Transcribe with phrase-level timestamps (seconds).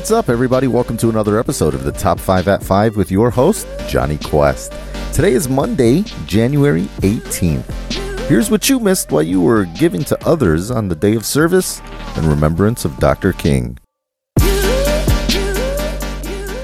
[0.00, 0.66] What's up, everybody?
[0.66, 4.72] Welcome to another episode of the Top 5 at 5 with your host, Johnny Quest.
[5.12, 7.70] Today is Monday, January 18th.
[8.26, 11.82] Here's what you missed while you were giving to others on the day of service
[12.16, 13.34] in remembrance of Dr.
[13.34, 13.76] King.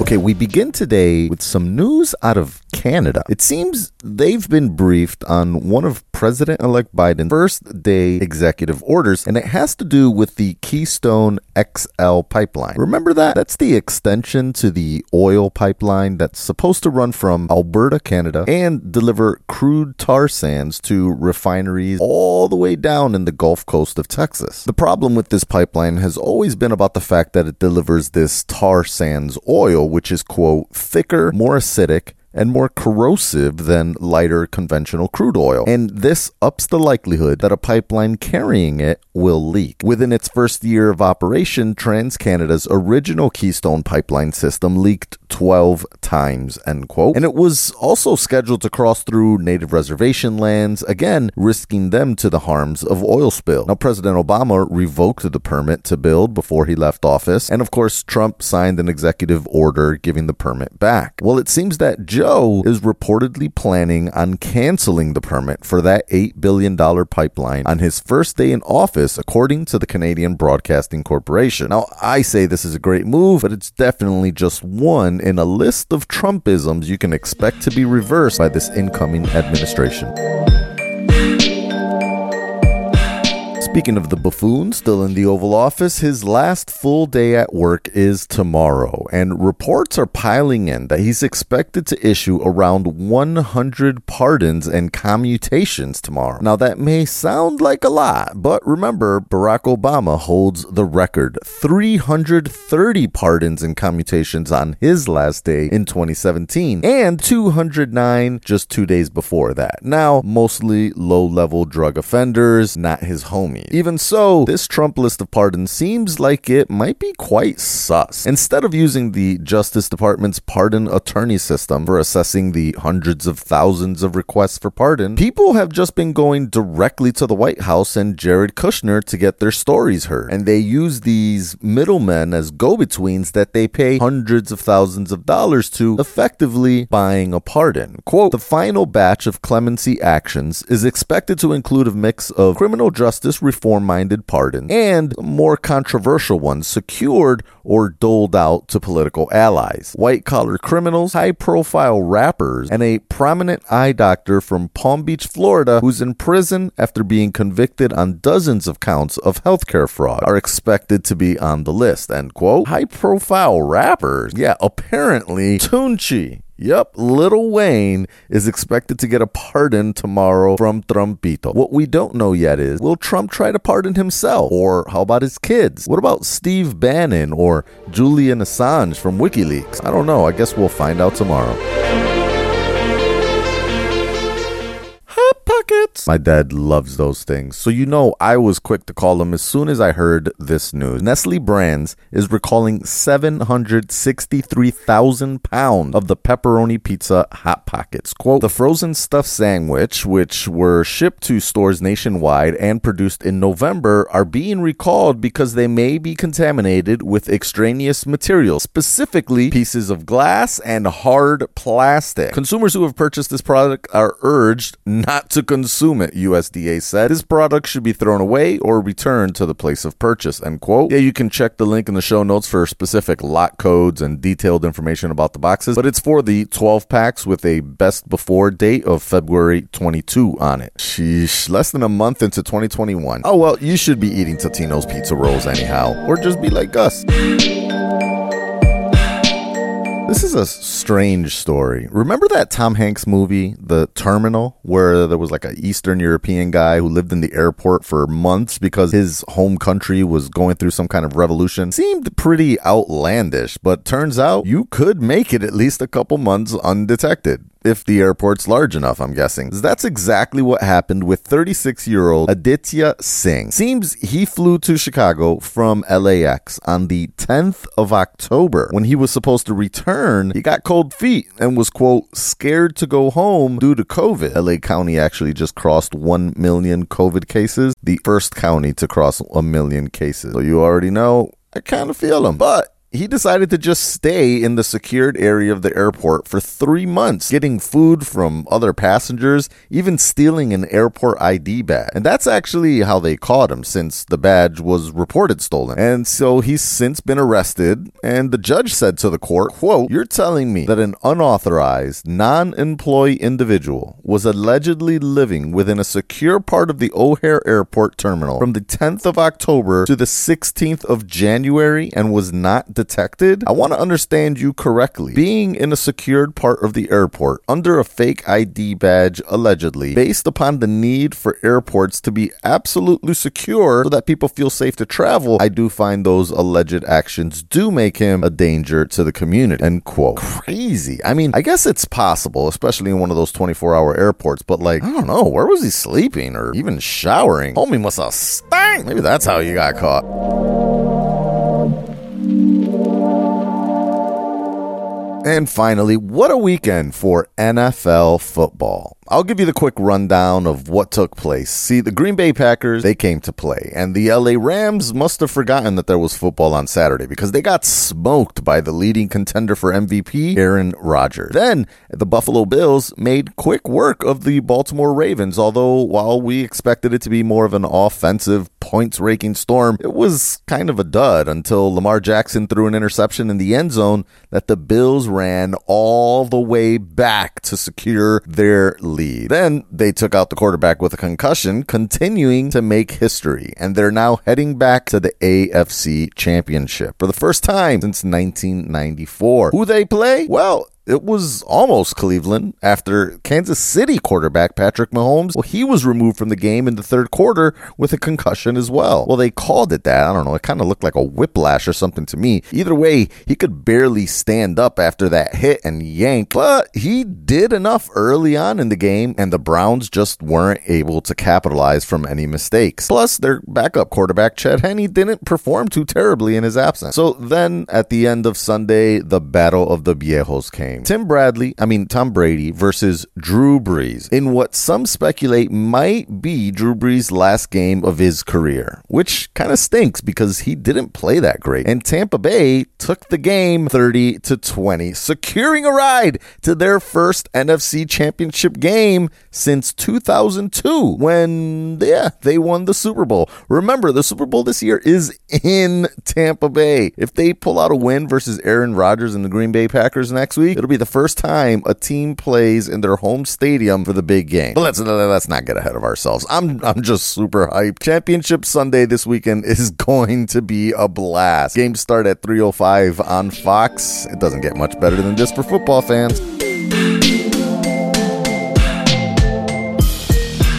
[0.01, 3.23] Okay, we begin today with some news out of Canada.
[3.29, 9.27] It seems they've been briefed on one of President elect Biden's first day executive orders,
[9.27, 12.77] and it has to do with the Keystone XL pipeline.
[12.79, 13.35] Remember that?
[13.35, 18.91] That's the extension to the oil pipeline that's supposed to run from Alberta, Canada, and
[18.91, 24.09] deliver crude tar sands to refineries all the way down in the Gulf Coast of
[24.09, 24.65] Texas.
[24.65, 28.45] The problem with this pipeline has always been about the fact that it delivers this
[28.45, 35.09] tar sands oil, which is, quote, thicker, more acidic, and more corrosive than lighter conventional
[35.09, 35.65] crude oil.
[35.67, 39.81] And this ups the likelihood that a pipeline carrying it will leak.
[39.83, 46.89] Within its first year of operation, TransCanada's original Keystone pipeline system leaked 12 times, end
[46.89, 47.17] quote.
[47.17, 52.31] And it was also scheduled to cross through native reservation lands, again, risking them to
[52.31, 53.67] the harms of oil spill.
[53.67, 58.03] Now, President Obama revoked the permit to build before he left office, and of course,
[58.03, 61.21] Trump signed an executive order giving the permit back.
[61.23, 66.41] Well, it seems that Joe is reportedly planning on canceling the permit for that $8
[66.41, 71.69] billion pipeline on his first day in office, according to the Canadian Broadcasting Corporation.
[71.69, 75.45] Now, I say this is a great move, but it's definitely just one in a
[75.45, 80.13] list of Trumpisms you can expect to be reversed by this incoming administration.
[83.77, 87.89] Speaking of the buffoon still in the Oval Office, his last full day at work
[87.89, 94.67] is tomorrow, and reports are piling in that he's expected to issue around 100 pardons
[94.67, 96.41] and commutations tomorrow.
[96.41, 103.09] Now, that may sound like a lot, but remember, Barack Obama holds the record 330
[103.09, 109.53] pardons and commutations on his last day in 2017, and 209 just two days before
[109.53, 109.85] that.
[109.85, 113.25] Now, mostly low level drug offenders, not his
[113.71, 118.27] Even so, this Trump list of pardons seems like it might be quite sus.
[118.27, 124.03] Instead of using the Justice Department's pardon attorney system for assessing the hundreds of thousands
[124.03, 128.17] of requests for pardon, people have just been going directly to the White House and
[128.17, 130.33] Jared Kushner to get their stories heard.
[130.33, 135.27] And they use these middlemen as go betweens that they pay hundreds of thousands of
[135.27, 138.01] dollars to, effectively buying a pardon.
[138.05, 142.91] Quote The final batch of clemency actions is expected to include a mix of criminal
[142.91, 149.93] justice reform minded pardons and more controversial ones secured or doled out to political allies.
[149.97, 155.81] White collar criminals, high profile rappers, and a prominent eye doctor from Palm Beach, Florida,
[155.81, 161.05] who's in prison after being convicted on dozens of counts of healthcare fraud, are expected
[161.05, 162.11] to be on the list.
[162.11, 162.69] End quote.
[162.69, 164.33] High profile rappers?
[164.37, 171.55] Yeah, apparently Tunechi Yep, Lil Wayne is expected to get a pardon tomorrow from Trumpito.
[171.55, 174.51] What we don't know yet is will Trump try to pardon himself?
[174.51, 175.87] Or how about his kids?
[175.87, 179.85] What about Steve Bannon or Julian Assange from WikiLeaks?
[179.85, 180.25] I don't know.
[180.25, 181.55] I guess we'll find out tomorrow.
[186.07, 187.57] My dad loves those things.
[187.57, 190.73] So you know I was quick to call him as soon as I heard this
[190.73, 191.03] news.
[191.03, 198.15] Nestle Brands is recalling 763,000 pounds of the pepperoni pizza Hot Pockets.
[198.15, 204.07] Quote, the frozen stuffed sandwich, which were shipped to stores nationwide and produced in November,
[204.13, 210.61] are being recalled because they may be contaminated with extraneous materials, specifically pieces of glass
[210.61, 212.33] and hard plastic.
[212.33, 217.11] Consumers who have purchased this product are urged not to consume USDA said.
[217.11, 220.91] This product should be thrown away or returned to the place of purchase, end quote.
[220.91, 224.21] Yeah, you can check the link in the show notes for specific lot codes and
[224.21, 228.51] detailed information about the boxes, but it's for the 12 packs with a best before
[228.51, 230.75] date of February 22 on it.
[230.79, 233.23] Sheesh, less than a month into 2021.
[233.25, 237.05] Oh well, you should be eating Totino's pizza rolls anyhow, or just be like us.
[240.09, 241.89] This is a strange story.
[241.91, 246.79] Remember that Tom Hanks movie, The Terminal, where there was like an Eastern European guy
[246.79, 250.87] who lived in the airport for months because his home country was going through some
[250.87, 251.73] kind of revolution?
[251.73, 256.55] Seemed pretty outlandish, but turns out you could make it at least a couple months
[256.55, 259.51] undetected if the airport's large enough, I'm guessing.
[259.51, 263.51] That's exactly what happened with 36 year old Aditya Singh.
[263.51, 268.69] Seems he flew to Chicago from LAX on the 10th of October.
[268.71, 272.87] When he was supposed to return, he got cold feet and was, quote, scared to
[272.87, 274.35] go home due to COVID.
[274.35, 279.43] LA County actually just crossed 1 million COVID cases, the first county to cross a
[279.43, 280.33] million cases.
[280.33, 282.37] So you already know, I kind of feel him.
[282.37, 286.87] But he decided to just stay in the secured area of the airport for three
[286.87, 291.91] months, getting food from other passengers, even stealing an airport ID badge.
[291.95, 295.79] And that's actually how they caught him since the badge was reported stolen.
[295.79, 300.05] And so he's since been arrested, and the judge said to the court, quote, You're
[300.05, 306.79] telling me that an unauthorized, non-employee individual was allegedly living within a secure part of
[306.79, 312.13] the O'Hare Airport terminal from the 10th of October to the 16th of January and
[312.13, 313.43] was not detected?
[313.47, 315.13] I want to understand you correctly.
[315.15, 320.27] Being in a secured part of the airport under a fake ID badge, allegedly, based
[320.27, 324.87] upon the need for airports to be absolutely secure so that people feel safe to
[324.87, 329.63] travel, I do find those alleged actions do make him a danger to the community.
[329.65, 330.17] End quote.
[330.19, 330.99] Crazy.
[331.05, 334.61] I mean, I guess it's possible, especially in one of those 24 hour airports, but
[334.61, 337.55] like, I don't know, where was he sleeping or even showering?
[337.55, 338.87] Homie must have stank.
[338.87, 340.05] Maybe that's how you got caught.
[345.27, 348.96] And finally, what a weekend for NFL football.
[349.09, 351.51] I'll give you the quick rundown of what took place.
[351.51, 355.31] See, the Green Bay Packers, they came to play, and the LA Rams must have
[355.31, 359.55] forgotten that there was football on Saturday because they got smoked by the leading contender
[359.55, 361.33] for MVP, Aaron Rodgers.
[361.33, 366.93] Then, the Buffalo Bills made quick work of the Baltimore Ravens, although while we expected
[366.93, 370.85] it to be more of an offensive points raking storm, it was kind of a
[370.85, 375.55] dud until Lamar Jackson threw an interception in the end zone that the Bills ran
[375.67, 379.29] all the way back to secure their lead.
[379.29, 383.91] Then they took out the quarterback with a concussion, continuing to make history, and they're
[383.91, 389.51] now heading back to the AFC Championship for the first time since 1994.
[389.51, 390.27] Who they play?
[390.27, 395.35] Well, it was almost Cleveland after Kansas City quarterback Patrick Mahomes.
[395.35, 398.71] Well, he was removed from the game in the third quarter with a concussion as
[398.71, 399.05] well.
[399.07, 400.07] Well, they called it that.
[400.07, 400.35] I don't know.
[400.37, 402.43] It kind of looked like a whiplash or something to me.
[402.53, 407.53] Either way, he could barely stand up after that hit and yank, but he did
[407.53, 412.07] enough early on in the game, and the Browns just weren't able to capitalize from
[412.07, 412.87] any mistakes.
[412.87, 416.95] Plus, their backup quarterback, Chad Henne, didn't perform too terribly in his absence.
[416.95, 420.85] So then at the end of Sunday, the Battle of the Viejos came game.
[420.85, 426.51] Tim Bradley, I mean Tom Brady versus Drew Brees in what some speculate might be
[426.51, 431.19] Drew Brees' last game of his career, which kind of stinks because he didn't play
[431.19, 431.69] that great.
[431.69, 437.33] And Tampa Bay took the game 30 to 20, securing a ride to their first
[437.33, 443.29] NFC championship game since 2002 when yeah, they won the Super Bowl.
[443.49, 446.93] Remember, the Super Bowl this year is in Tampa Bay.
[446.97, 450.37] If they pull out a win versus Aaron Rodgers and the Green Bay Packers next
[450.37, 454.03] week, It'll be the first time a team plays in their home stadium for the
[454.03, 454.55] big game.
[454.55, 456.27] But let's let's not get ahead of ourselves.
[456.29, 457.79] I'm I'm just super hyped.
[457.79, 461.55] Championship Sunday this weekend is going to be a blast.
[461.55, 464.07] Games start at 3:05 on Fox.
[464.07, 466.21] It doesn't get much better than this for football fans.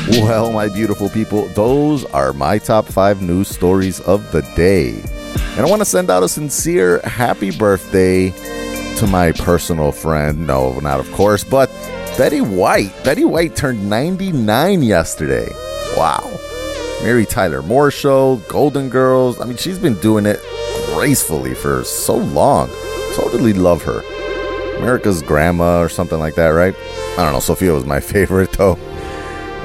[0.09, 4.91] Well, my beautiful people, those are my top five news stories of the day.
[5.57, 8.31] And I want to send out a sincere happy birthday
[8.97, 10.47] to my personal friend.
[10.47, 11.69] No, not of course, but
[12.17, 12.91] Betty White.
[13.03, 15.47] Betty White turned 99 yesterday.
[15.95, 16.27] Wow.
[17.03, 19.39] Mary Tyler Moore Show, Golden Girls.
[19.39, 20.41] I mean, she's been doing it
[20.93, 22.69] gracefully for so long.
[23.13, 24.01] Totally love her.
[24.77, 26.75] America's grandma or something like that, right?
[27.19, 27.39] I don't know.
[27.39, 28.77] Sophia was my favorite though.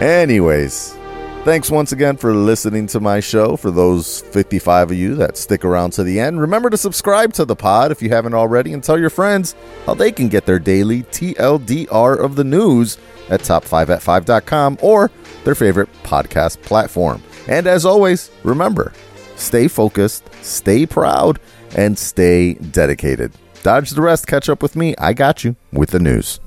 [0.03, 0.95] Anyways,
[1.45, 3.57] Thanks once again for listening to my show.
[3.57, 7.45] For those 55 of you that stick around to the end, remember to subscribe to
[7.45, 10.61] the pod if you haven't already and tell your friends how they can get their
[10.61, 12.97] daily TLDR of the news
[13.29, 15.11] at top5at5.com or
[15.43, 17.21] their favorite podcast platform.
[17.49, 18.93] And as always, remember
[19.35, 21.41] stay focused, stay proud,
[21.77, 23.33] and stay dedicated.
[23.65, 24.95] Dodge the rest, catch up with me.
[24.97, 26.39] I got you with the news.